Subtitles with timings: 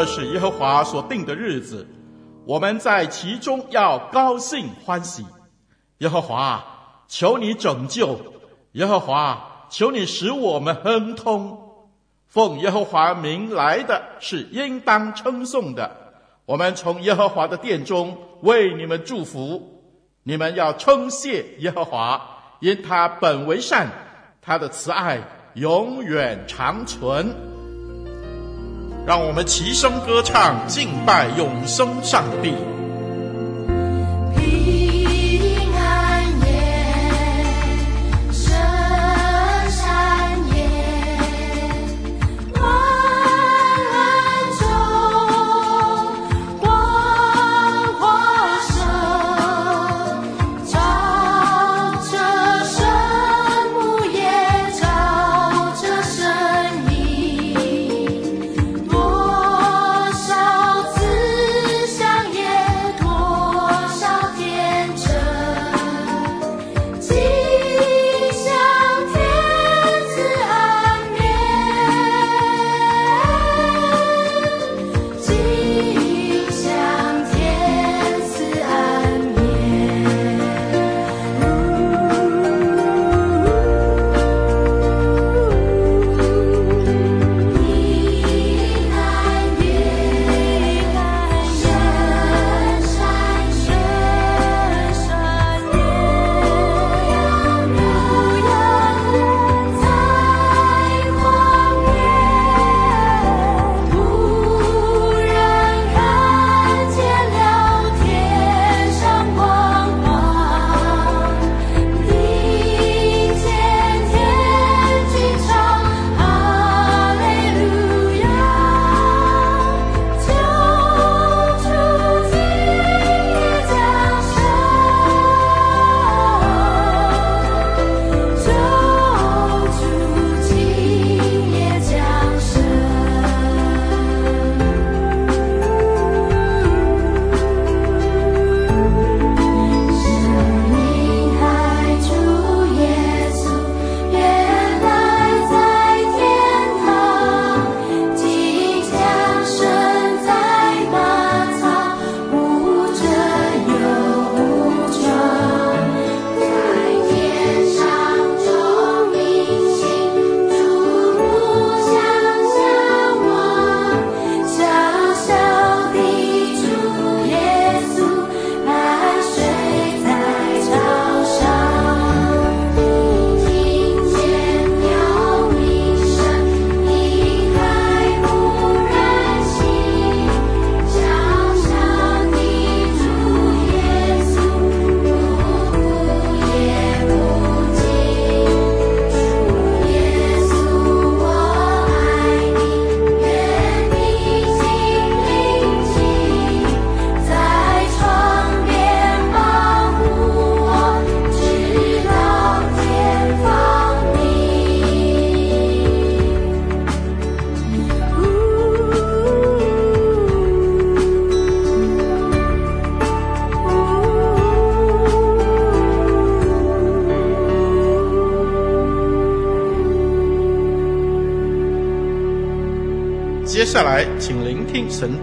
[0.00, 1.86] 这是耶和华所定的日子，
[2.46, 5.26] 我们在其中要高兴欢喜。
[5.98, 6.64] 耶和华，
[7.06, 8.16] 求你拯救；
[8.72, 11.54] 耶和华，求你使我们亨通。
[12.26, 15.94] 奉耶和华名来的是应当称颂的。
[16.46, 19.82] 我们从耶和华的殿中为你们祝福。
[20.22, 22.18] 你们要称谢耶和华，
[22.60, 23.86] 因他本为善，
[24.40, 25.20] 他的慈爱
[25.56, 27.59] 永远长存。
[29.10, 32.54] 让我们齐声歌唱，敬拜永生上帝。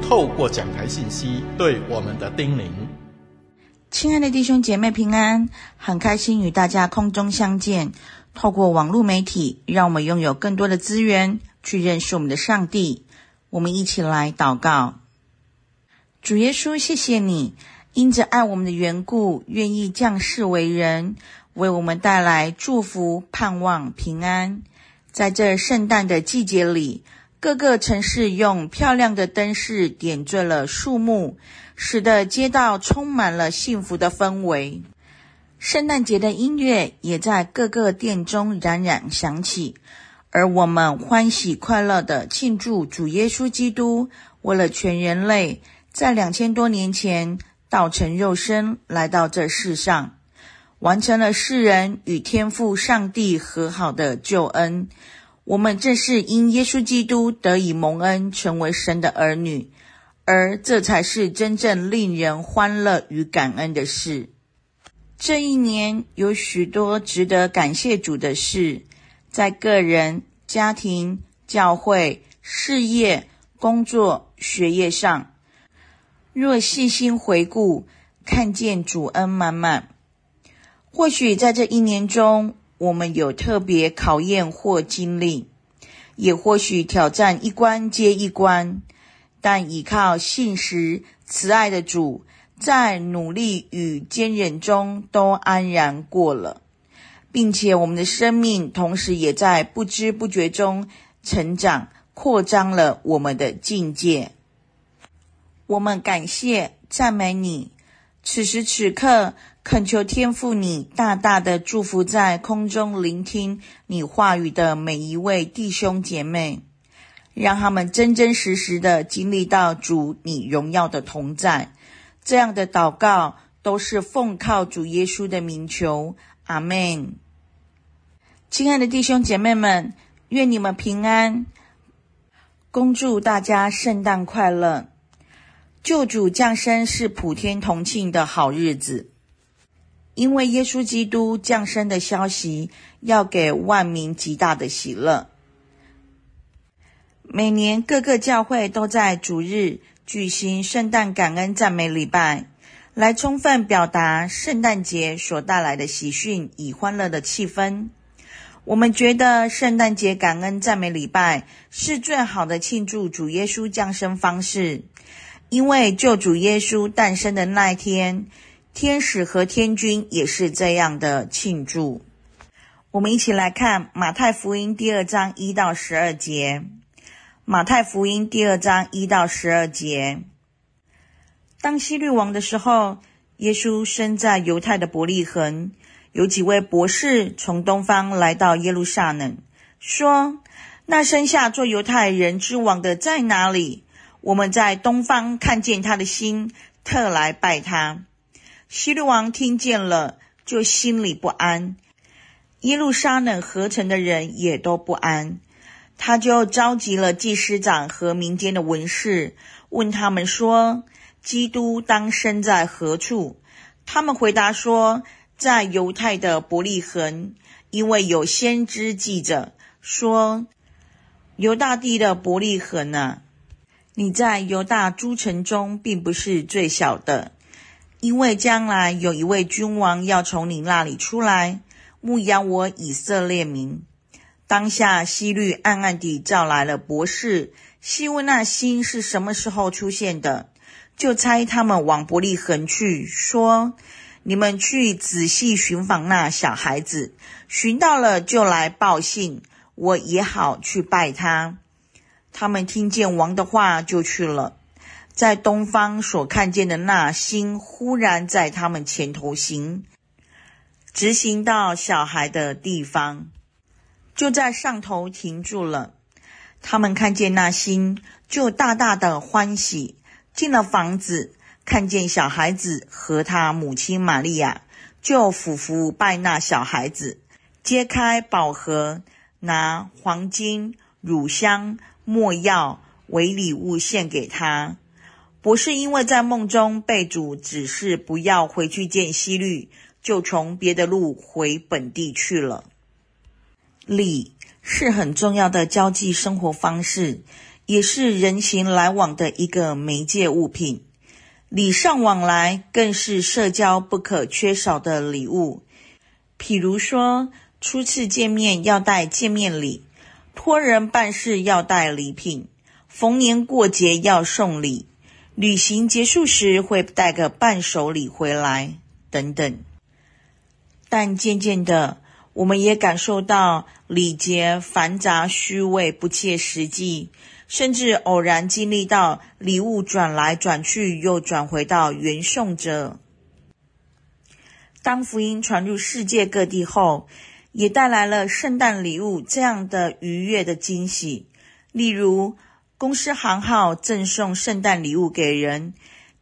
[0.07, 2.69] 透过讲台信息对我们的叮咛。
[3.91, 7.91] 亲爱的弟兄姐妹平安，很开心与大家空中相见。
[8.33, 13.03] 透过网络媒体，让我们拥有更多的资源去认识我们的上帝。
[13.49, 14.99] 我们一起来祷告：
[16.21, 17.53] 主耶稣，谢谢你，
[17.91, 21.17] 因着爱我们的缘故，愿意降世为人，
[21.53, 24.63] 为我们带来祝福、盼望、平安。
[25.11, 27.03] 在这圣诞的季节里。
[27.39, 31.37] 各个城市用漂亮的灯饰点缀了树木，
[31.75, 34.81] 使得街道充满了幸福的氛围。
[35.59, 39.75] 圣诞节的音乐也在各个店中冉冉响起，
[40.31, 44.09] 而我们欢喜快乐地庆祝主耶稣基督
[44.41, 45.61] 为了全人类，
[45.91, 47.37] 在两千多年前
[47.69, 50.15] 道成肉身来到这世上，
[50.79, 54.89] 完成了世人与天父上帝和好的救恩。
[55.47, 59.71] 我们正是因耶稣基督得以蒙恩，成为神的儿女，
[60.25, 64.27] 而这才是真正令人欢乐与感恩的事。
[65.17, 68.81] 这一年有许多值得感谢主的事，
[69.31, 75.31] 在个人、家庭、教会、事业、工作、学业上，
[76.33, 77.87] 若细心回顾，
[78.25, 79.95] 看见主恩满满。
[80.91, 85.47] 或许在这一年中，我们有特别考验或经历，
[86.15, 88.81] 也或许挑战一关接一关，
[89.41, 92.23] 但依靠信实、慈爱的主。
[92.59, 96.63] 在努力与坚忍中都安然过了，
[97.31, 100.89] 并且我们的生命同时也在不知不觉中
[101.21, 104.31] 成长，扩张了我们的境界。
[105.67, 107.69] 我们感谢赞美你，
[108.23, 109.35] 此时此刻
[109.69, 116.61] 恳求天父你大大的祝福在空中聆听你话语的每一位弟兄姐妹，
[117.33, 121.73] 让他们真真实实的经历到主你荣耀的同在。
[122.23, 126.15] 这样的祷告都是奉靠主耶稣的名求，
[126.45, 127.15] 阿门。
[128.49, 129.93] 亲爱的弟兄姐妹们，
[130.29, 131.45] 愿你们平安。
[132.71, 134.87] 恭祝大家圣诞快乐！
[135.83, 139.09] 救主降生是普天同庆的好日子，
[140.17, 142.71] 因为耶稣基督降生的消息
[143.01, 145.29] 要给万民极大的喜乐。
[147.21, 149.79] 每年各个教会都在主日。
[150.07, 152.45] 举行圣诞感恩赞美礼拜，
[152.93, 157.89] 来充分表达圣诞节所带来的喜讯与欢乐的气氛。
[158.63, 164.83] 我们觉得圣诞节感恩赞美礼拜是最好的庆祝主耶稣降生方式，
[165.49, 168.27] 因为救主耶稣诞生的那一天，
[168.79, 172.05] 天使和天军也是这样的庆祝。
[172.91, 176.63] 我们一起来看马太福音第二章一到十二节。
[177.43, 180.19] 马太福音第二章一到十二节，
[181.59, 182.99] 当希律王的时候，
[183.37, 185.71] 耶稣生在犹太的伯利恒。
[186.11, 189.39] 有几位博士从东方来到耶路撒冷，
[189.79, 190.37] 说
[190.85, 193.85] ：“那生下做犹太人之王的在哪里？
[194.21, 196.51] 我们在东方看见他的星，
[196.83, 198.03] 特来拜他。”
[198.69, 201.75] 希律王听见了，就心里不安；
[202.61, 205.39] 耶路撒冷合城的人也都不安。
[205.97, 209.35] 他就召集了祭司长和民间的文士，
[209.69, 210.83] 问他们说
[211.23, 213.41] ：“基督当生在何处？”
[213.85, 215.01] 他们回答说
[215.37, 217.33] ：“在犹太的伯利恒，
[217.71, 220.45] 因为有先知记着说
[221.37, 223.23] ：‘犹大地的伯利恒啊，
[223.95, 227.31] 你在犹大诸城中并不是最小的，
[227.99, 231.61] 因为将来有一位君王要从你那里出来，
[232.01, 233.83] 牧养我以色列民。’”
[234.47, 237.51] 当下，希律暗暗地召来了博士，
[237.81, 240.49] 细问那星是什么时候出现的，
[240.95, 243.73] 就差他们往伯利恒去，说
[244.23, 247.13] ：“你们去仔细寻访那小孩子，
[247.49, 249.41] 寻到了就来报信，
[249.75, 251.57] 我也好去拜他。”
[252.31, 254.56] 他们听见王的话，就去了。
[255.17, 259.83] 在东方所看见的那星，忽然在他们前头行，
[260.93, 263.25] 直行到小孩的地方。
[264.13, 265.95] 就在上头停住了，
[266.61, 269.97] 他们看见那星，就大大的欢喜。
[270.35, 271.33] 进了房子，
[271.65, 274.61] 看见小孩子和他母亲玛利亚，
[275.01, 277.19] 就俯伏拜那小孩子，
[277.63, 279.01] 揭开宝盒，
[279.39, 284.75] 拿黄金、乳香、没药为礼物献给他。
[285.47, 289.69] 博士因为在梦中被主指示不要回去见希律，
[290.03, 292.65] 就从别的路回本地去了。
[293.85, 297.21] 礼是很重要的交际生活方式，
[297.65, 300.83] 也是人情来往的一个媒介物品。
[301.47, 305.63] 礼尚往来更是社交不可缺少的礼物。
[306.37, 309.81] 譬如说，初次见面要带见面礼，
[310.35, 312.49] 托人办事要带礼品，
[312.89, 314.87] 逢年过节要送礼，
[315.39, 318.73] 旅行结束时会带个伴手礼回来，
[319.11, 319.59] 等等。
[320.89, 322.01] 但渐渐的，
[322.33, 327.09] 我们也感受到礼节繁杂、虚伪、不切实际，
[327.47, 332.97] 甚至偶然经历到礼物转来转去，又转回到原送者。
[334.81, 337.07] 当福音传入世界各地后，
[337.51, 341.27] 也带来了圣诞礼物这样的愉悦的惊喜。
[341.71, 342.37] 例如，
[342.79, 345.73] 公司行号赠送圣诞礼物给人，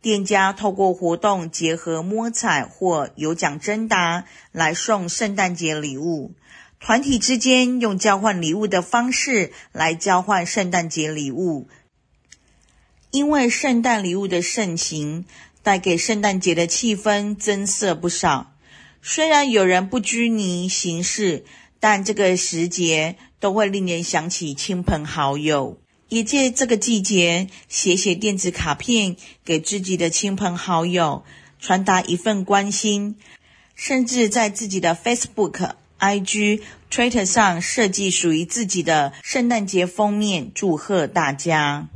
[0.01, 6.31] 店家透过活动结合摸彩或有奖征答来送圣诞节礼物。
[6.79, 11.67] 团体之间用交换礼物的方式来交换圣诞节礼物，
[13.11, 15.25] 因为圣诞礼物的盛行，
[15.61, 18.53] 带给圣诞节的气氛增色不少。
[19.01, 21.43] 虽然有人不拘泥形式，
[21.81, 31.23] 但这个时节都会令人想起亲朋好友，也借这个季节写写电子卡片给自己的亲朋好友，
[31.59, 33.15] 传达一份关心，
[33.75, 41.89] 甚至在自己的 Facebook、IG、Twitter 上设计属于自己的圣诞节封面，祝贺大家。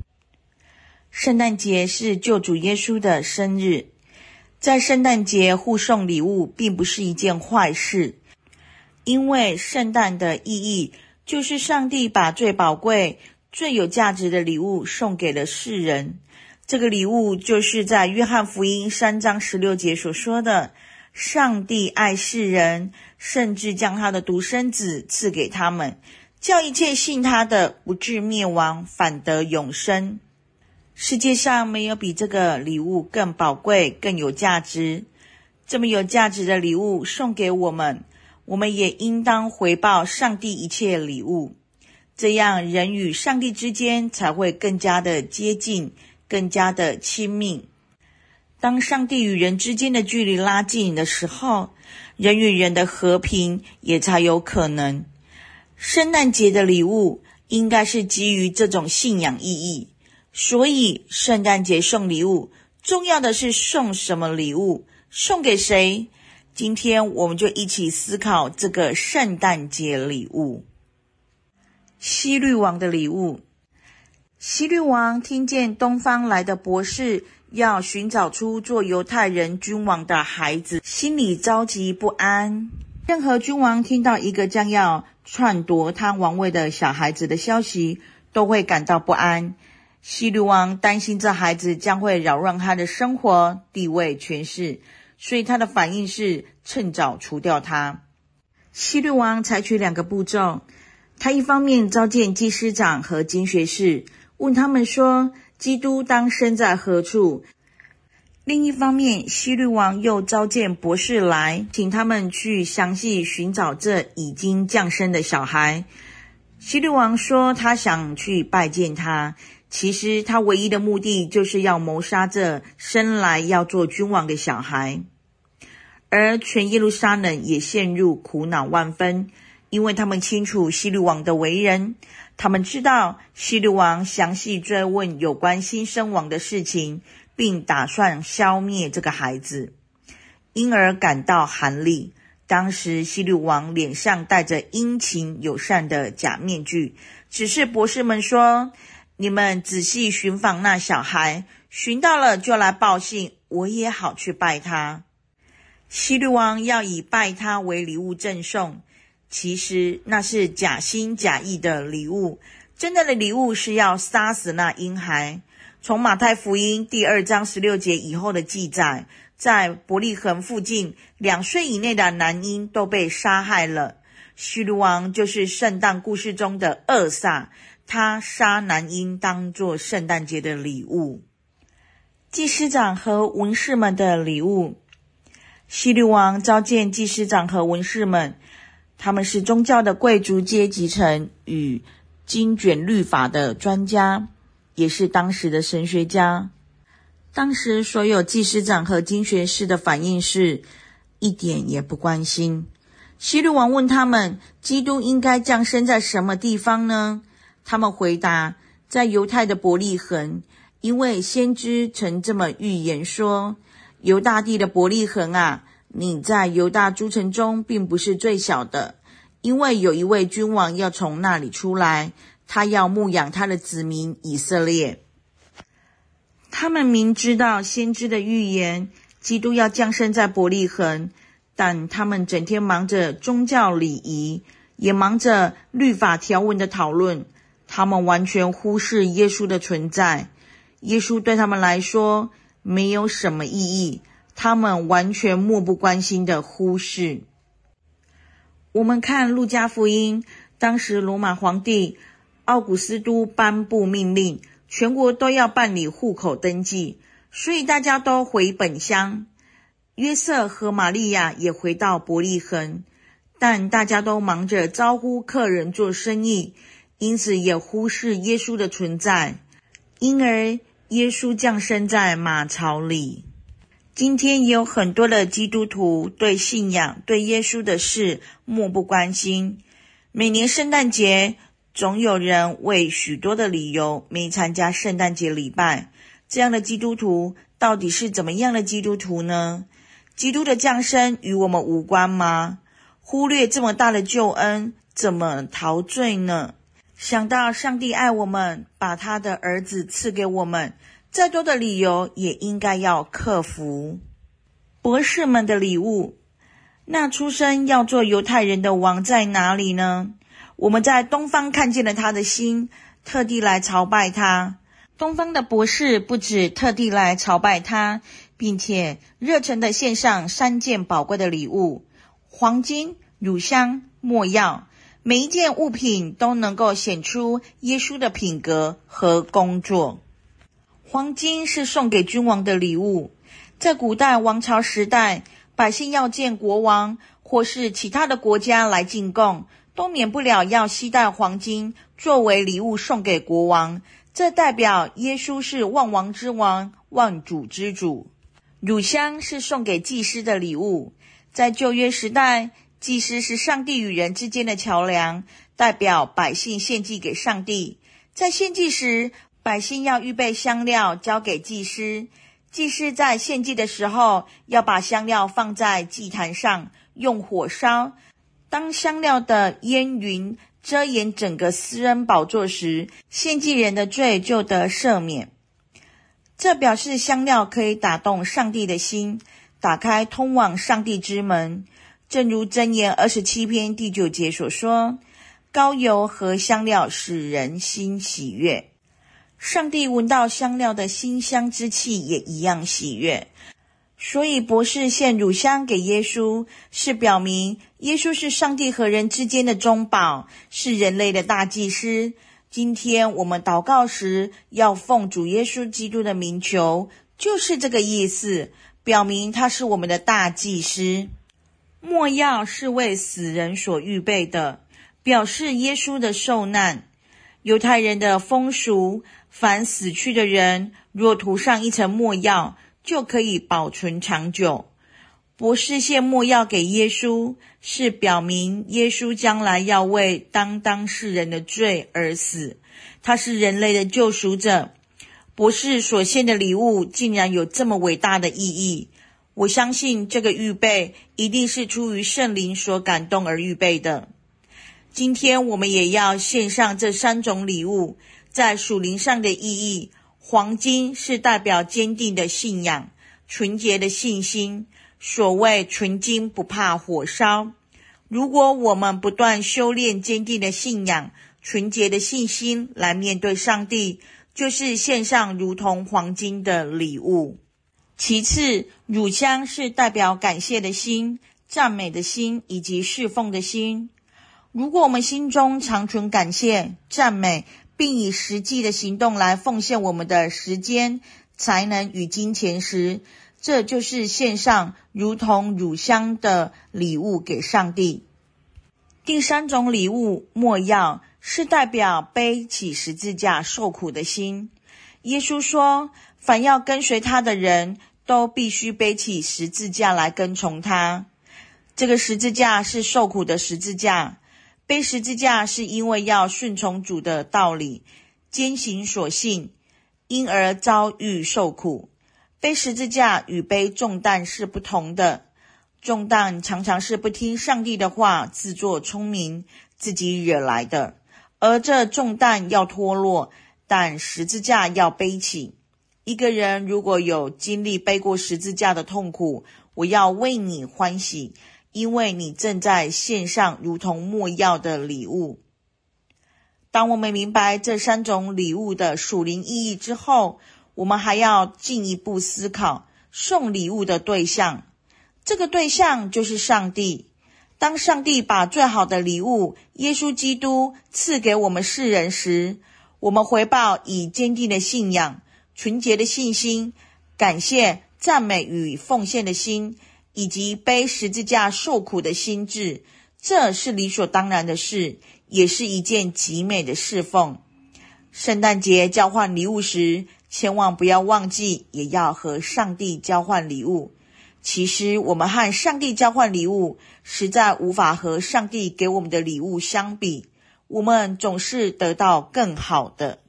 [1.11, 3.87] 圣诞节是救主耶稣的生日。
[4.59, 8.19] 在圣诞节互送礼物并不是一件坏事，
[9.05, 10.93] 因为圣诞的意义
[11.25, 13.19] 就是上帝把最宝贵、
[13.51, 16.19] 最有价值的礼物送给了世人。
[16.67, 20.71] 这个礼物就是在约翰福音三章十六节所说的
[21.13, 25.99] ：“上帝爱世人，甚至将他的独生子赐给他们，
[26.39, 30.19] 叫一切信他的不至灭亡，反得永生。”
[30.93, 35.05] 世界上没有比这个礼物更宝贵、更有价值。
[35.65, 38.03] 这么有价值的礼物送给我们，
[38.45, 41.55] 我们也应当回报上帝一切礼物，
[42.19, 45.93] 这样人与上帝之间才会更加的接近、
[46.27, 47.69] 更加的亲密。
[48.59, 51.69] 当上帝与人之间的距离拉近的时候，
[52.17, 55.05] 人与人的和平也才有可能。
[55.77, 59.87] 圣诞节的礼物应该是基于这种信仰意义。
[60.33, 66.07] 所以，圣诞节送礼物，重要的是送什么礼物，送给谁？
[66.53, 70.65] 今天我们就一起思考这个圣诞节礼物。
[71.99, 73.41] 西律王的礼物。
[74.37, 82.71] 西律王听见东方来的博士要寻找出做犹太人君王的孩子，心里着急不安。
[83.05, 87.99] 任何君王听到一个将要篡夺他王位的小孩子的消息，
[88.31, 89.55] 都会感到不安。
[90.01, 94.79] 西律王担心这孩子将会扰乱他的生活、地位、权势，
[95.17, 98.03] 所以他的反应是趁早除掉他。
[98.71, 100.61] 西律王采取两个步骤：
[101.19, 104.05] 他一方面召见祭司长和经学士，
[104.37, 107.43] 问他们说基督当生在何处；
[108.45, 115.83] 另一方面，希律王又召见博士来，请他们去详细寻找这已经降生的小孩。
[116.57, 119.35] 希律王说他想去拜见他。
[119.69, 125.03] 其实他唯一的目的就是要谋杀这生来要做君王的小孩，
[126.09, 129.29] 而全耶路撒冷也陷入苦恼万分，
[129.69, 131.95] 因为他们清楚希律王的为人，
[132.37, 137.01] 他们知道希律王详细追问有关新生王的事情，
[137.35, 139.73] 并打算消灭这个孩子，
[140.53, 142.13] 因而感到寒栗。
[142.47, 146.95] 当时希律王脸上戴着殷勤友善的假面具，
[147.29, 148.71] 只是博士们说。
[149.21, 155.03] 你们仔细寻访那小孩，寻到了就来报信，我也好去拜他。
[155.89, 158.81] 希律王要以拜他为礼物赠送，
[159.29, 162.39] 其实那是假心假意的礼物，
[162.77, 165.41] 真正的礼物是要杀死那婴孩。
[165.81, 169.05] 从马太福音第二章十六节以后的记载，
[169.37, 173.97] 在伯利恒附近，两岁以内的男婴都被杀害了。
[174.35, 177.49] 希律王就是圣诞故事中的厄撒。
[177.91, 181.23] 他杀男婴当作圣诞节的礼物，
[182.31, 184.79] 祭司长和文士们的礼物。
[185.67, 188.37] 希律王召见祭司长和文士们，
[189.01, 191.81] 他们是宗教的贵族阶级层与
[192.25, 194.27] 经卷律法的专家，
[194.75, 196.49] 也是当时的神学家。
[197.33, 200.63] 当时所有祭司长和经学士的反应是
[201.19, 202.67] 一点也不关心。
[203.17, 207.21] 希律王问他们：基督应该降生在什么地方呢？
[207.63, 208.55] 他们回答，
[208.89, 210.41] 在犹太的伯利恒，
[210.81, 213.55] 因为先知曾这么预言说
[214.01, 218.95] ：“犹大地的伯利恒啊，你在犹大诸城中并不是最小的，
[219.41, 222.11] 因为有一位君王要从那里出来，
[222.47, 225.03] 他要牧养他的子民以色列。”
[226.51, 231.09] 他们明知道先知的预言，基督要降生在伯利恒，
[231.55, 234.43] 但他们整天忙着宗教礼仪，
[234.75, 237.25] 也忙着律法条文的讨论。
[237.67, 240.29] 他们完全忽视耶稣的存在，
[240.81, 242.31] 耶稣对他们来说
[242.63, 244.01] 没有什么意义，
[244.41, 247.23] 他们完全漠不关心的忽视。
[248.71, 250.23] 我们看《路加福音》，
[250.57, 251.97] 当时罗马皇帝
[252.45, 256.99] 奥古斯都颁布命令，全国都要办理户口登记，
[257.33, 259.25] 所以大家都回本乡。
[259.95, 262.85] 约瑟和玛利亚也回到伯利恒，
[263.39, 266.53] 但大家都忙着招呼客人做生意，
[266.97, 269.35] 因此也忽视耶稣的存在。
[269.99, 273.25] 因而，耶稣降生在马槽里。
[273.99, 279.59] 今天也有很多的基督徒对信仰、对耶稣的事漠不关心。
[280.13, 281.35] 每年圣诞节，
[281.73, 285.91] 总有人为许多的理由没参加圣诞节礼拜。
[286.29, 289.65] 这样的基督徒到底是怎么样的基督徒呢？
[290.15, 292.59] 基督的降生与我们无关吗？
[293.01, 296.53] 忽略这么大的救恩，怎么逃罪呢？
[296.95, 300.71] 想到上帝爱我们，把他的儿子赐给我们。
[301.11, 303.99] 再多的理由也应该要克服。
[304.81, 306.17] 博士们的礼物，
[306.85, 310.11] 那出生要做犹太人的王在哪里呢？
[310.55, 312.69] 我们在东方看见了他的心，
[313.03, 314.57] 特地来朝拜他。
[314.97, 318.01] 东方的博士不止特地来朝拜他，
[318.37, 321.85] 并且热忱地献上三件宝贵的礼物：
[322.27, 324.67] 黄金、乳香、没药。
[325.01, 330.01] 每一件物品都能够显出耶稣的品格和工作。
[330.91, 333.11] 黄金是送给君王的礼物，
[333.59, 335.23] 在古代王朝时代，
[335.55, 343.83] 百姓要见国王或是其他的国家来进贡，都免不了要携带黄金作为礼物送给国王。
[344.15, 348.07] 这代表耶稣是万王之王、万主之主。
[348.59, 350.93] 乳香是送给祭司的礼物，
[351.31, 355.23] 在旧约时代，祭司是上帝与人之间的桥梁，
[355.55, 357.77] 代表百姓献祭给上帝。
[358.11, 359.11] 在献祭时，
[359.49, 362.07] 百姓要预备香料交给祭司，
[362.51, 367.93] 祭司在献祭的时候要把香料放在祭坛上，用火烧。
[368.47, 375.31] 当香料的烟云遮掩整个私人宝座时，献祭人的罪就得赦免。
[376.37, 379.19] 这表示香料可以打动上帝的心，
[379.59, 381.65] 打开通往上帝之门。
[382.07, 384.99] 正如箴言二十七篇第九节所说
[385.51, 388.68] ：“膏油和香料使人心喜悦。”
[389.39, 393.29] 上帝闻到香料的馨香之气，也一样喜悦。
[393.97, 402.13] 所以，博士献乳香给耶稣，是表明耶稣是上帝和人之间的中保，是人类的大祭司。
[402.49, 408.51] 今天我们祷告时，要奉主耶稣基督的名求，就是这个意思，
[408.83, 411.07] 表明他是我们的大祭司。
[411.79, 414.61] 没药是为死人所预备的，
[415.01, 416.83] 表示耶稣的受难。
[417.41, 419.03] 犹太人的风俗。
[419.29, 424.65] 凡死去的人，若涂上一层墨药，就可以保存长久。
[425.37, 432.57] 博士献墨药给耶稣，是表明耶稣将来要为当当世人的罪而死。
[433.01, 434.73] 他是人类的救赎者。
[435.35, 438.89] 博士所献的礼物竟然有这么伟大的意义，
[439.33, 444.09] 我相信这个预备一定是出于圣灵所感动而预备的。
[444.91, 447.97] 今天我们也要献上这三种礼物。
[448.39, 452.89] 在属灵上的意义，黄金是代表坚定的信仰、
[453.27, 454.65] 纯洁的信心。
[454.97, 457.51] 所谓纯金不怕火烧。
[458.07, 463.99] 如果我们不断修炼坚定的信仰、纯洁的信心来面对上帝，
[464.33, 467.39] 就是献上如同黄金的礼物。
[467.97, 473.89] 其次，乳香是代表感谢的心、赞美的心以及侍奉的心。
[474.53, 477.45] 如果我们心中常存感谢、赞美，
[477.79, 480.99] 并以实际的行动来奉献我们的时间、
[481.37, 482.99] 才能与金钱时，
[483.39, 488.03] 这就是献上如同乳香的礼物给上帝。
[489.05, 494.49] 第三种礼物，莫要，是代表背起十字架受苦的心。
[495.03, 501.05] 耶稣说：“凡要跟随他的人，都必须背起十字架来跟从他。”
[501.77, 504.17] 这个十字架是受苦的十字架。
[504.69, 507.81] 背十字架是因为要顺从主的道理，
[508.29, 509.51] 坚行所信，
[510.07, 511.89] 因而遭遇受苦。
[512.39, 515.25] 背十字架与背重担是不同的，
[515.81, 520.97] 重担常常是不听上帝的话，自作聪明，自己惹来的，
[521.39, 523.31] 而这重担要脱落，
[523.65, 525.55] 但十字架要背起。
[526.03, 531.33] 一个人如果有经历背过十字架的痛苦，我要为你欢喜。
[531.71, 535.39] 因为你正在献上如同没药的礼物。
[536.71, 540.39] 当我们明白这三种礼物的属灵意义之后，
[540.75, 544.63] 我们还要进一步思考，送礼物的对象。
[545.25, 547.07] 这个对象就是上帝。
[547.57, 552.57] 当上帝把最好的礼物——耶稣基督赐给我们世人时，
[552.99, 555.21] 我们回报以坚定的信仰、
[555.55, 556.73] 纯洁的信心、
[557.17, 559.77] 感谢、赞美与奉献的心，
[560.19, 562.83] 以及背十字架受苦的心志。
[563.21, 567.37] 这是理所当然的事，也是一件极美的侍奉。
[568.11, 573.93] 圣诞节交换礼物时，千万不要忘记，也要和上帝交换礼物。
[574.41, 580.25] 其实，我们和上帝交换礼物，实在无法和上帝给我们的礼物相比。
[580.67, 583.19] 我们总是得到更好的。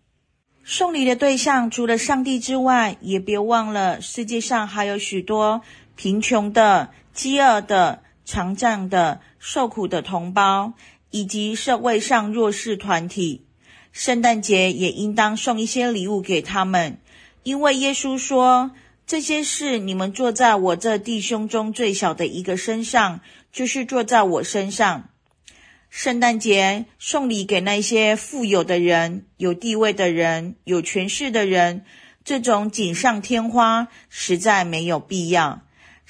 [0.63, 5.63] 送礼的对象除了上帝之外，也别忘了世界上还有许多
[6.01, 10.73] 贫穷的、饥饿的、残障的、受苦的同胞，
[11.11, 13.45] 以及社会上弱势团体。
[13.93, 16.97] 圣诞节也应当送一些礼物给他们，
[17.43, 18.71] 因为耶稣说。
[19.07, 23.21] 这些事你们做在我这弟兄中最小的一个身上，
[23.53, 25.11] 就是做在我身上。
[25.91, 31.85] 圣诞节送礼给那些富有的人、有地位的人、有权势的人，
[32.25, 35.63] 这种锦上添花实在没有必要。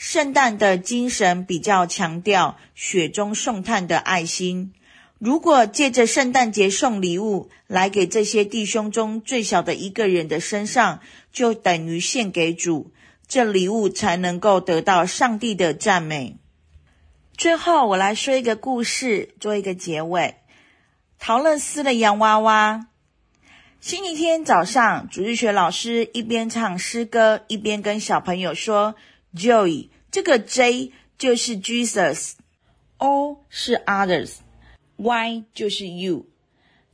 [0.03, 4.73] 圣诞的精神比较强调雪中送炭的爱心。
[5.19, 11.01] 如果借着圣诞节送礼物来给这些弟兄中最小的一个人的身上，
[11.35, 12.91] 就等于献给主，
[13.29, 16.39] 这礼物才能够得到上帝的赞美。
[17.37, 20.37] 最后，我来说一个故事，做一个结尾。
[21.19, 22.87] 桃乐丝的洋娃娃。
[23.83, 28.95] 星期天早上，主日学老师一边唱诗歌，一边跟小朋友说
[29.35, 34.33] ：“Joy，这个 J 就是 Jesus，O 是 Others。”
[34.97, 36.27] Y 就是 You，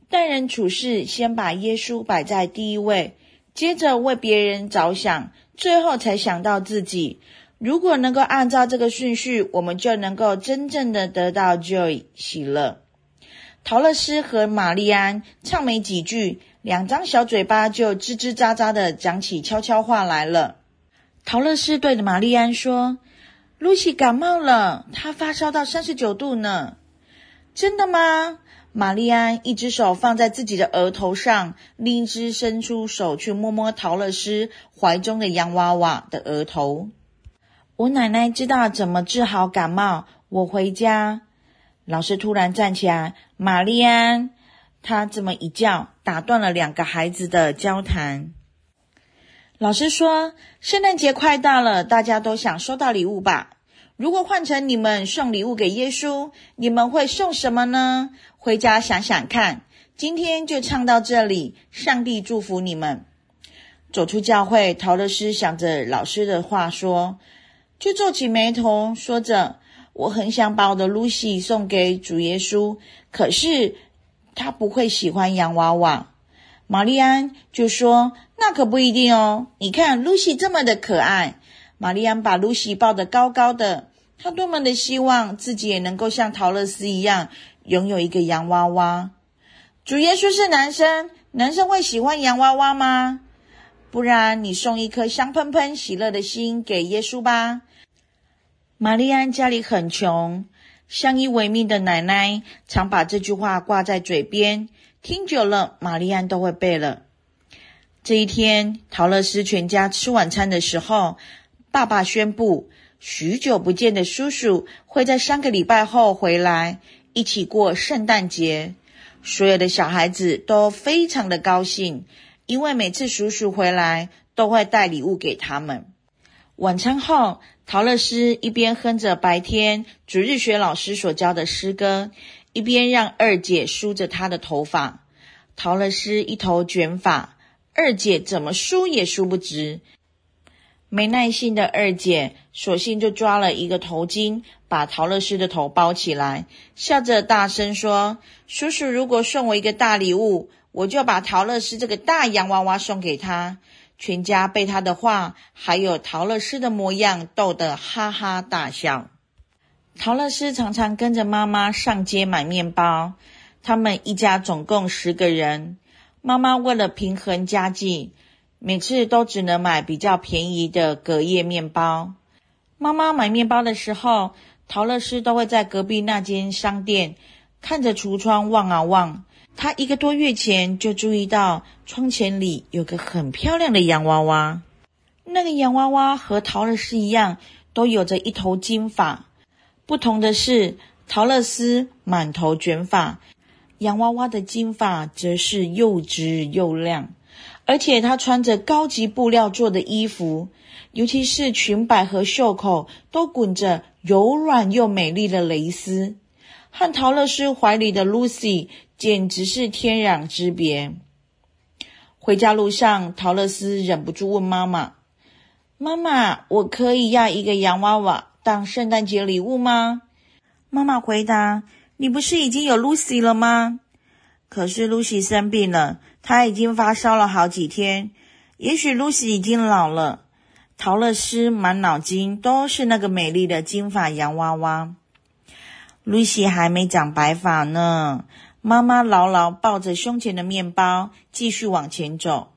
[0.09, 3.17] 待人处事先把耶稣摆在第一位，
[3.53, 7.19] 接着为别人着想，最后才想到自己。
[7.57, 12.81] 如果能够按照这个顺序，我们就能够真正的得到 Joy 喜乐。
[13.65, 20.55] 桃乐丝和玛丽安唱没几句，两张小嘴巴就吱吱喳喳的讲起悄悄话来了。
[21.29, 22.99] 陶乐斯对着玛丽安说
[23.59, 26.77] ：“露西感冒了，她发烧到三十九度呢。”
[27.53, 28.39] 真的吗？
[28.71, 36.87] 玛丽安一只手放在自己的额头上，另一只伸出手去摸摸陶乐斯怀中的洋娃娃的额头。
[37.75, 40.05] 我奶奶知道怎么治好感冒。
[40.29, 41.23] 我回家，
[41.83, 44.29] 老师突然站起来，玛丽安，
[44.81, 48.31] 他这么一叫，打断了两个孩子的交谈。
[49.59, 53.57] 老师说：“圣诞节快到了，大家都想收到礼物吧？”
[53.97, 58.11] 如果换成你们送礼物给耶稣，你们会送什么呢？
[58.37, 59.61] 回家想想看。
[59.95, 63.05] 今天就唱到这里，上帝祝福你们。
[63.91, 67.17] 走出教会，桃乐丝想着老师的话说，
[67.79, 69.57] 就皱起眉头，说着
[69.93, 72.77] ：“我很想把我的露西送给主耶稣，
[73.11, 73.73] 可是
[74.35, 76.11] 他不会喜欢洋娃娃。”
[76.67, 81.39] 玛丽安就说：“那可不一定哦，你看露西这么的可爱。”
[81.79, 87.29] 玛丽安把露西抱得高高的，她多么的希望自己也能够像桃乐丝一样
[87.63, 89.11] 拥有一个洋娃娃。
[89.85, 93.21] 主耶稣是男生，男生会喜欢洋娃娃吗？
[93.89, 97.61] 不然你送一颗香喷喷、喜乐的心给耶稣吧。
[98.77, 100.45] 玛丽安家里很穷，
[100.89, 104.67] 相依为命的奶奶常把这句话挂在嘴边，
[105.01, 107.03] 听久了，玛丽安都会背了。
[108.03, 111.17] 这一天，桃乐丝全家吃晚餐的时候。
[111.69, 116.79] 爸爸宣布，许久不见的叔叔会在三个礼拜后回来，
[117.13, 118.73] 一起过圣诞节。
[119.21, 122.05] 所有的小孩子都非常的高兴，
[122.45, 125.85] 因为每次叔叔回来都会带礼物给他们。
[126.55, 132.09] 晚餐后，桃乐丝一边哼着白天主日学老师所教的诗歌，
[132.57, 135.03] 一边让二姐梳着她的头发。
[135.55, 137.37] 陶乐丝一头卷发，
[137.75, 139.79] 二姐怎么梳也梳不直。
[140.89, 148.17] 没耐心的二姐，索性就抓了一个头巾，把陶乐丝的头包起来，笑着大声说
[148.47, 153.59] ：“叔叔如果送我一个大礼物，我就把陶乐丝这个大洋娃娃送给他。”
[153.99, 159.11] 全家被他的话，还有陶乐丝的模样逗得哈哈大笑。
[159.99, 163.13] 陶乐丝常常跟着妈妈上街买面包，
[163.63, 165.77] 他们一家总共十个人。
[166.21, 168.11] 妈妈为了平衡家计，
[168.59, 172.13] 每次都只能买比较便宜的隔夜面包。
[172.77, 174.33] 妈妈买面包的时候，
[174.67, 177.15] 陶乐丝都会在隔壁那间商店
[177.61, 179.23] 看着橱窗望啊望。
[179.55, 184.61] 她一个多月前就注意到窗前里有个很漂亮的洋娃娃。
[185.25, 187.37] 那个洋娃娃和陶乐丝一样，
[187.73, 189.25] 都有着一头金发。
[189.87, 193.21] 不同的是，桃乐丝满头卷发，
[193.77, 197.13] 洋娃娃的金发则是又直又亮。
[197.65, 200.49] 而且她穿着高级布料做的衣服，
[200.91, 206.17] 尤其是裙摆和袖口都滚着柔软又美丽的蕾丝，
[206.69, 210.95] 和桃乐丝怀里的 Lucy 简直是天壤之别。
[212.19, 214.95] 回家路上，桃乐丝忍不住问妈妈。
[215.77, 220.03] 妈妈，我可以要一个洋娃娃当圣诞节礼物吗？
[220.69, 221.63] 妈妈回答
[221.97, 223.81] ：“你不是已经有 Lucy 了吗？
[224.47, 228.11] 可是 Lucy 生病了，她已经发烧了好几天。
[228.55, 230.21] 也许 Lucy 已经老了。”
[230.77, 234.95] 陶乐丝满脑筋都是那个美丽的金发洋娃娃。
[236.05, 238.23] Lucy 还没长白发呢。
[238.61, 242.53] 妈妈牢牢抱着胸前的面包，继续往前走。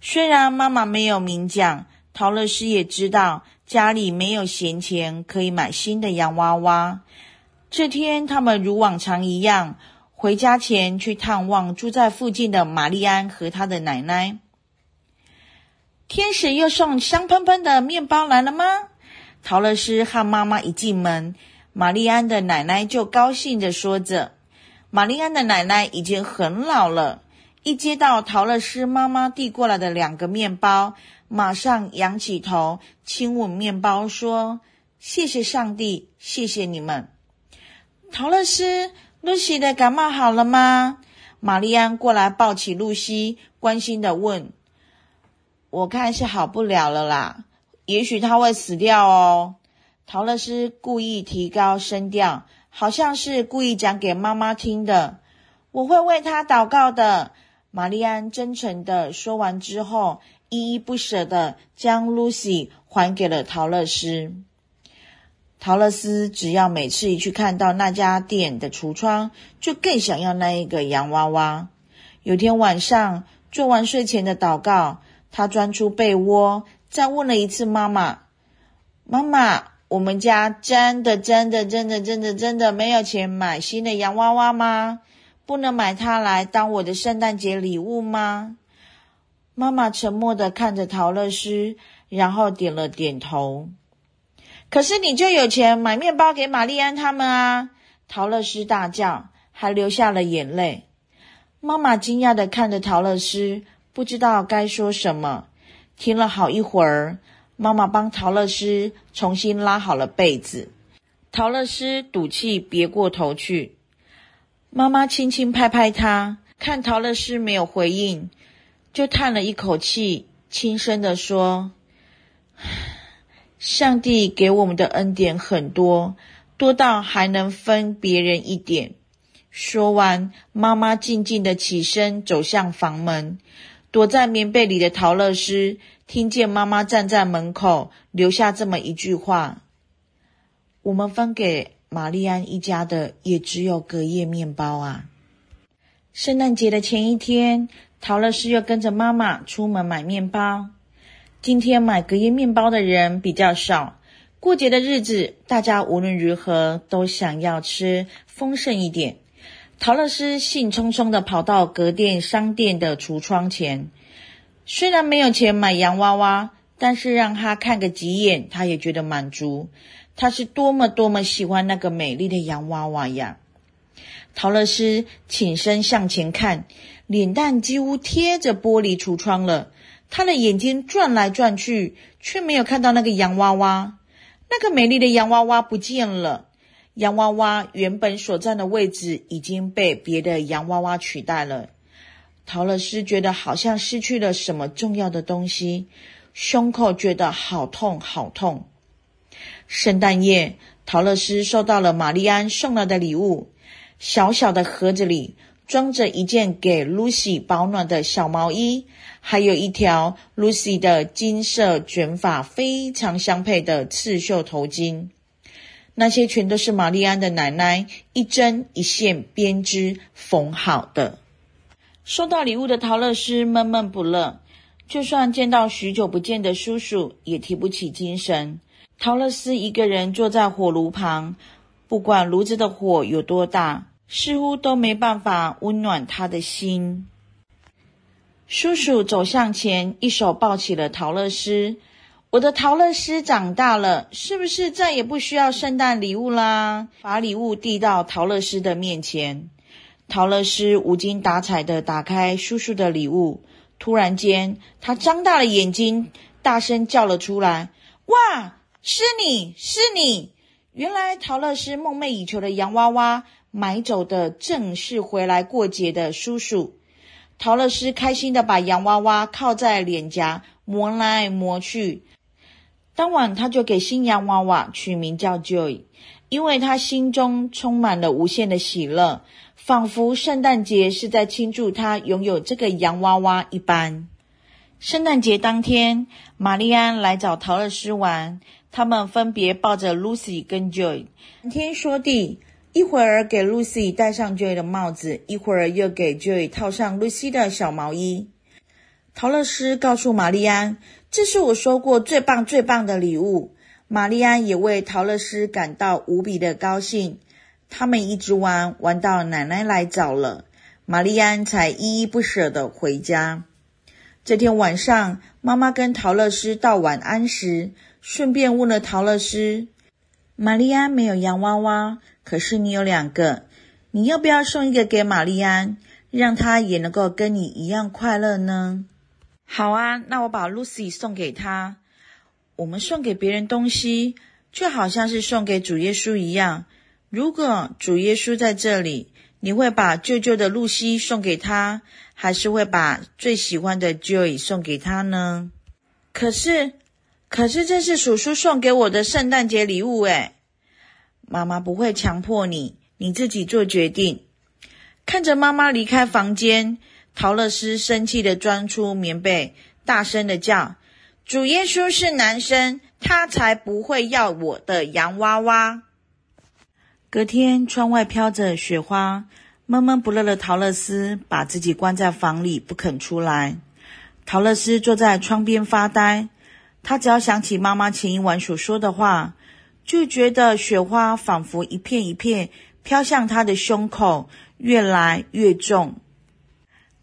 [0.00, 1.84] 虽然妈妈没有明讲。
[2.18, 7.00] 陶乐丝也知道家里没有闲钱可以买新的洋娃娃。
[7.68, 9.76] 这天，他们如往常一样
[10.12, 14.38] 回家前去探望住在附近的玛丽安和她的奶奶。
[16.06, 18.64] 天使又送香喷喷的面包来了吗？
[19.42, 21.34] 陶乐丝和妈妈一进门，
[21.72, 24.32] 玛丽安的奶奶就高兴地说着。
[24.90, 27.20] 玛丽安的奶奶已经很老了，
[27.66, 30.94] 一接到陶乐丝妈妈递过来的两个面包。
[31.26, 34.60] 马上仰起头，亲吻面包，说
[35.00, 37.08] ：“谢谢上帝，谢谢你们。”
[38.12, 40.98] 陶乐丝，露西的感冒好了吗？
[41.40, 44.52] 玛丽安过来抱起露西，关心地问
[45.70, 47.46] ：“我看是好不了了啦，
[47.84, 49.56] 也许她会死掉哦。”
[50.06, 55.18] 陶乐丝故意提高声调，好像是故意讲给妈妈听的。
[55.72, 57.32] “我会为她祷告的。”
[57.76, 60.22] 玛丽安真诚的说完之后。
[60.48, 64.32] 依依不舍的将 Lucy 还给了桃乐丝。
[65.58, 71.68] 桃乐丝只要每次一去看到那家店的橱窗，就更想要那一个洋娃娃。
[72.22, 78.20] 有天晚上做完睡前的祷告，她钻出被窝，再问了一次妈妈
[79.02, 85.00] ：“妈妈，我们家真的、真的、真的、真的、真的没有钱买新的洋娃娃吗？
[85.46, 88.56] 不能买它来当我的圣诞节礼物吗？”
[89.58, 91.76] 妈妈沉默的看着陶乐斯，
[92.10, 93.70] 然后点了点头。
[94.68, 97.70] 可是你就有钱买面包给玛丽安他们啊！
[98.06, 100.84] 陶乐斯大叫，还流下了眼泪。
[101.60, 103.62] 妈妈惊讶的看着陶乐斯，
[103.94, 105.46] 不知道该说什么。
[105.96, 107.18] 听了好一会儿，
[107.56, 110.70] 妈妈帮陶乐斯重新拉好了被子。
[111.32, 113.76] 陶乐斯赌气别过头去。
[114.76, 118.28] 妈妈轻轻拍拍他，看陶乐丝没有回应。
[118.92, 121.70] 就叹了一口气，轻声地说
[123.58, 126.14] ：“上帝给我们的恩典很多，
[126.58, 128.92] 多到还能分别人一点。”
[129.50, 133.38] 说完，妈妈静静地起身走向房门。
[133.90, 139.62] 躲在棉被里的陶乐丝听见妈妈站在门口，留下这么一句话
[140.82, 145.04] ：“我们分给玛丽安一家的也只有隔夜面包啊。”
[146.12, 147.68] 圣诞节的前一天。
[147.98, 150.68] 陶乐斯又跟着妈妈出门买面包。
[151.40, 153.98] 今天买隔夜面包的人比较少。
[154.38, 159.16] 过节的日子，大家无论如何都想要吃丰盛一点。
[159.80, 163.88] 陶乐斯兴冲冲地跑到隔店商店的橱窗前，
[164.66, 169.70] 虽然没有钱买洋娃娃，但是让她看个几眼，她也觉得满足。
[170.16, 173.38] 他是多么多么喜欢那个美丽的洋娃娃呀！
[174.34, 176.64] 陶乐丝倾身向前看。
[177.06, 179.70] 脸蛋几乎贴着玻璃橱窗了，
[180.10, 183.98] 他的眼睛转来转去，却没有看到那个洋娃娃。
[184.50, 186.48] 那个美丽的洋娃娃不见了，
[186.94, 191.68] 洋娃娃原本所占的位置已经被别的洋娃娃取代了。
[192.44, 195.86] 陶乐丝觉得好像失去了什么重要的东西，
[196.34, 198.66] 胸口觉得好痛好痛。
[199.66, 203.50] 圣诞夜，陶乐斯收到了玛丽安送来的礼物，
[203.98, 205.36] 小小的盒子里。
[205.66, 208.86] 装着一件给 Lucy 保暖的小毛衣，
[209.20, 215.08] 还有一条 Lucy 的金色卷发非常相配的刺绣头巾。
[215.96, 221.18] 那些全都是玛丽安的奶奶一针一线编织缝好的。
[222.04, 224.40] 收到礼物的陶乐斯闷闷不乐，
[224.86, 228.60] 就算见到许久不见的叔叔，也提不起精神。
[228.98, 231.36] 陶乐斯一个人坐在火炉旁，
[231.88, 233.86] 不管炉子的火有多大。
[234.08, 237.08] 似乎都没办法温暖他的心。
[238.46, 241.74] 叔叔走向前，一手抱起了陶乐斯。
[242.30, 246.86] 我的陶乐斯长大了，是不是再也不需要圣诞礼物啦？
[247.02, 249.50] 把礼物递到陶乐斯的面前，
[250.06, 253.42] 陶乐斯无精打采地打开叔叔的礼物。
[253.80, 257.70] 突然间，他张大了眼睛，大声叫了出来
[258.06, 258.55] ：“哇，
[258.88, 260.30] 是你是你！
[260.72, 266.78] 原来陶乐丝梦寐以求的洋娃娃买走的正是回来过节的叔叔。”
[267.36, 272.04] 陶乐丝开心的把洋娃娃靠在脸颊，磨来磨去。
[272.94, 275.80] 当晚，他就给新洋娃娃取名叫 Joy，
[276.28, 279.24] 因为他心中充满了无限的喜乐，
[279.56, 284.06] 仿佛圣诞节是在庆祝他拥有这个洋娃娃一般。
[284.78, 288.40] 圣诞节当天，玛丽安来找陶乐丝玩，
[288.76, 291.06] 他们分别抱着 Lucy 跟 Joy，
[291.40, 292.40] 谈天说地，
[292.74, 298.28] 一会儿给 Lucy 戴上 Joy 的帽子，一会儿又给 Joy 套上 Lucy 的小毛衣。
[299.14, 300.76] 陶乐丝告诉玛丽安。
[301.10, 303.54] 这是我收过最棒最棒的礼物。
[303.88, 307.18] 玛丽安也为陶乐丝感到无比的高兴。
[307.70, 310.44] 他们一直玩，玩到奶奶来找了，
[310.84, 313.44] 玛丽安才依依不舍地回家。
[314.26, 319.68] 这天晚上，妈妈跟陶乐丝道晚安时，顺便问了陶乐丝
[320.34, 323.44] ：“玛丽安没有洋娃娃，可是你有两个，
[323.92, 325.76] 你要不要送一个给玛丽安，
[326.10, 328.84] 让她也能够跟你一样快乐呢？”
[329.46, 331.76] 好啊，那我把 Lucy 送给她。
[332.56, 334.16] 我们送给别人东西，
[334.50, 336.64] 就好像是送给主耶稣一样。
[337.10, 339.12] 如果主耶稣在这里，
[339.46, 341.82] 你会把旧旧的露西送给他，
[342.14, 345.52] 还是会把最喜欢的 Joy 送给他呢？
[346.12, 346.72] 可是，
[347.28, 350.32] 可是这是叔叔送给我的圣诞节礼物诶。
[351.20, 354.24] 妈妈不会强迫你，你自己做决定。
[355.06, 356.78] 看着妈妈离开房间。
[357.14, 359.54] 陶乐斯生气地钻出棉被，
[359.84, 360.74] 大声地叫
[361.24, 365.84] ：“主耶稣是男生，他才不会要我的洋娃娃。”
[367.16, 369.24] 隔天，窗外飘着雪花，
[369.64, 373.56] 闷闷不乐的桃乐丝把自己关在房里，不肯出来。
[374.26, 376.28] 桃乐丝坐在窗边发呆，
[376.82, 379.32] 她只要想起妈妈前一晚所说的话，
[379.82, 382.50] 就觉得雪花仿佛一片一片
[382.82, 385.94] 飘向她的胸口，越来越重。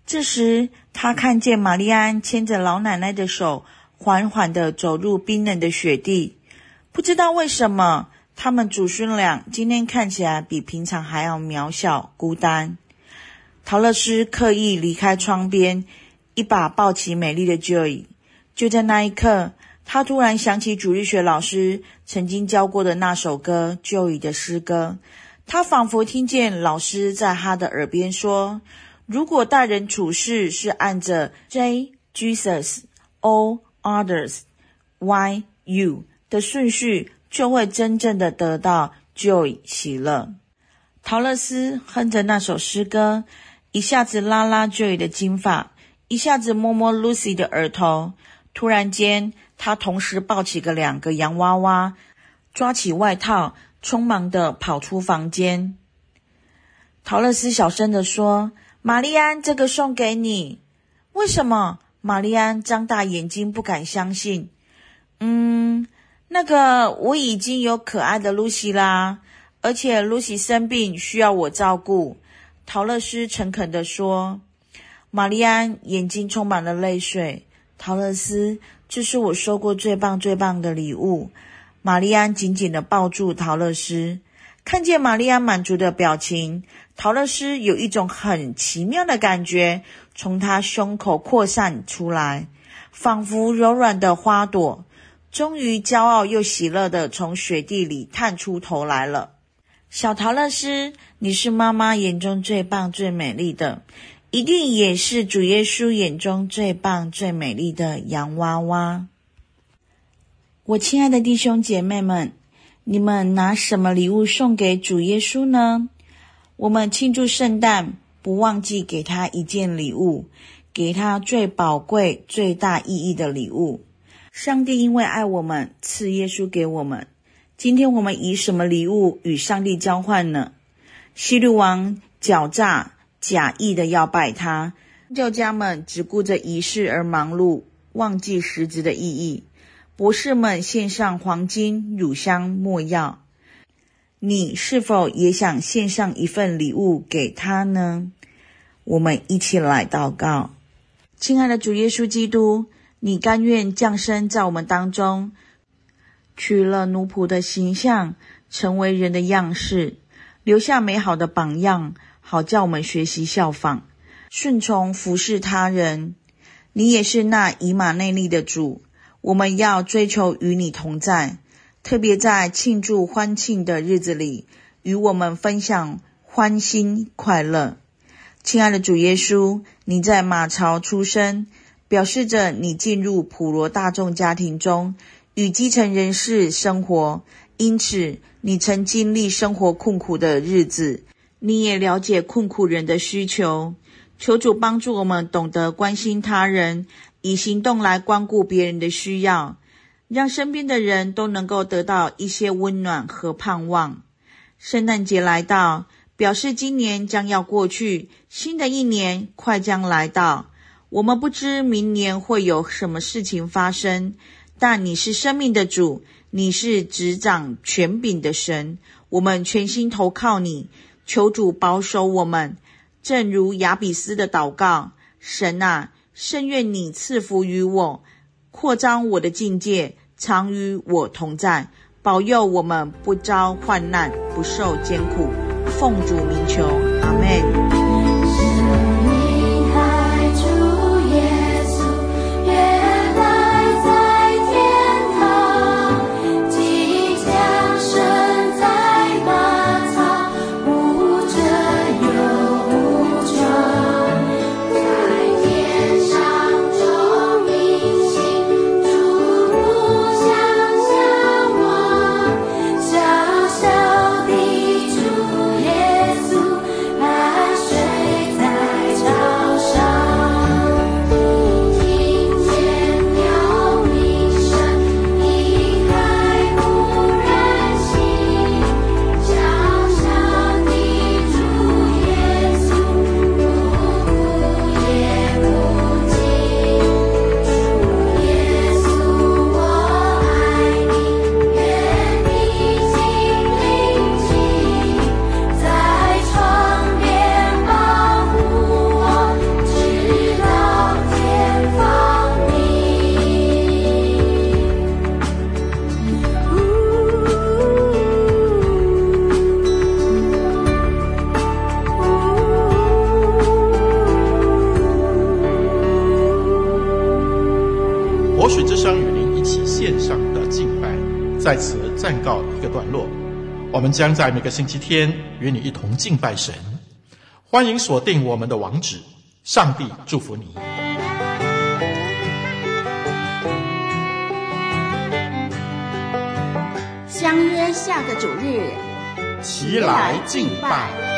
[0.06, 3.66] 这时，他看见玛丽安牵着老奶奶的手，
[3.98, 6.38] 缓缓地走入冰冷的雪地。
[6.92, 12.78] 不知道为什么，他们祖孙俩今天看起来比平常还要渺小、孤单。
[13.66, 15.86] 陶乐丝刻意离开窗边，
[16.34, 18.06] 一把抱起美丽的 Joy。
[18.56, 19.54] 就在那一刻，
[19.86, 24.98] 他突然想起主日学老师曾经教过的那首歌《Joy》的诗歌。
[25.46, 28.62] 他仿佛听见老师在他的耳边说。
[29.06, 32.84] 如果待人处事是按着 J Jesus
[33.20, 34.44] O Others
[35.00, 40.36] y, u 的顺序，就会真正的得到 Joy 喜乐。
[41.02, 43.24] 桃乐丝哼着那首诗歌，
[43.72, 45.72] 一下子拉拉 Joy 的金发，
[46.08, 48.14] 一下子摸摸 Lucy 的额头。
[48.54, 51.96] 突然间，他同时抱起个两个洋娃娃，
[52.54, 55.76] 抓起外套，匆忙地跑出房间。
[57.04, 58.52] 桃乐丝小声的说。
[58.86, 60.60] 玛丽安，这个送给你。
[61.14, 61.80] 为什么？
[62.02, 64.50] 玛丽安张大眼睛，不敢相信。
[65.22, 65.88] 嗯，
[66.34, 69.20] 那个我已经有可爱的露西啦，
[69.62, 72.18] 而且露西生病需要我照顾。
[72.66, 74.42] 陶乐斯诚恳地说。
[75.16, 77.46] 玛丽安眼睛充满了泪水。
[77.78, 78.58] 陶乐斯，
[78.90, 81.30] 这是我收过最棒最棒的礼物。
[81.84, 84.18] 玛丽安紧紧地抱住陶乐斯，
[84.66, 86.64] 看见玛丽安满足的表情。
[86.96, 89.84] 陶乐斯有一种很奇妙的感觉
[90.16, 92.48] 从她胸口扩散出来，
[92.92, 94.84] 仿佛柔软的花朵，
[95.34, 99.32] 终于骄傲又喜乐地从雪地里探出头来了。
[99.90, 103.82] 小桃乐丝，你是妈妈眼中最棒、最美丽的，
[104.30, 109.08] 一定也是主耶稣眼中最棒、最美丽的洋娃娃。
[110.66, 112.34] 我亲爱的弟兄姐妹们，
[112.84, 115.90] 你们拿什么礼物送给主耶稣呢？
[116.58, 120.26] 我们庆祝圣诞，不忘记给他一件礼物，
[120.72, 123.82] 给他最宝贵、最大意义的礼物。
[124.34, 127.06] 上帝因为爱我们，赐耶稣给我们。
[127.56, 130.54] 今天我们以什么礼物与上帝交换呢？
[131.14, 134.74] 希律王狡诈、假意的要拜他，
[135.14, 137.62] 教家们只顾着仪式而忙碌，
[137.92, 139.44] 忘记实质的意义。
[139.96, 143.24] 博士们献上黄金、乳香、没药。
[144.18, 148.12] 你是否也想献上一份礼物给他呢？
[148.84, 150.56] 我们一起来祷告，
[151.20, 152.66] 亲爱的主耶稣基督，
[153.06, 155.34] 你甘愿降生在我们当中，
[156.38, 158.16] 取了奴仆的形象，
[158.50, 159.98] 成为人的样式，
[160.46, 163.82] 留下美好的榜样，好叫我们学习效仿，
[164.30, 166.16] 顺从服侍他人。
[166.72, 168.82] 你也是那以马内利的主，
[169.20, 171.40] 我们要追求与你同在，
[171.84, 174.48] 特别在庆祝欢庆的日子里，
[174.82, 177.76] 与我们分享欢欣快乐。
[178.44, 181.48] 亲爱的主耶稣，你在马槽出生，
[181.94, 184.96] 表示着你进入普罗大众家庭中，
[185.36, 187.22] 与基层人士生活，
[187.58, 191.04] 因此你曾经历生活困苦的日子，
[191.38, 193.76] 你也了解困苦人的需求。
[194.18, 196.88] 求主帮助我们懂得关心他人，
[197.22, 199.58] 以行动来关顾别人的需要，
[200.08, 204.02] 让身边的人都能够得到一些温暖和盼望。
[204.58, 205.86] 圣诞节来到，
[206.18, 210.50] 表示今年将要过去，新的一年快将来到。
[210.94, 214.14] 我们不知明年会有什么事情发生，
[214.60, 218.78] 但你是生命的主，你是执掌权柄的神，
[219.10, 220.68] 我们全心投靠你，
[221.08, 222.58] 求主保守我们。
[223.02, 228.04] 正如雅比斯的祷告，神啊，甚愿你赐福于我，
[228.52, 231.72] 扩张我的境界，常与我同在，
[232.04, 235.28] 保佑我们不遭患难，不受艰苦。
[235.80, 236.70] 奉主名求，
[323.84, 326.56] 们将在每个星期天与你一同敬拜神。
[327.44, 328.98] 欢迎锁定我们的网址，
[329.44, 330.56] 上帝祝福你。
[337.10, 338.72] 相约下个主日，
[339.42, 341.13] 齐来敬拜。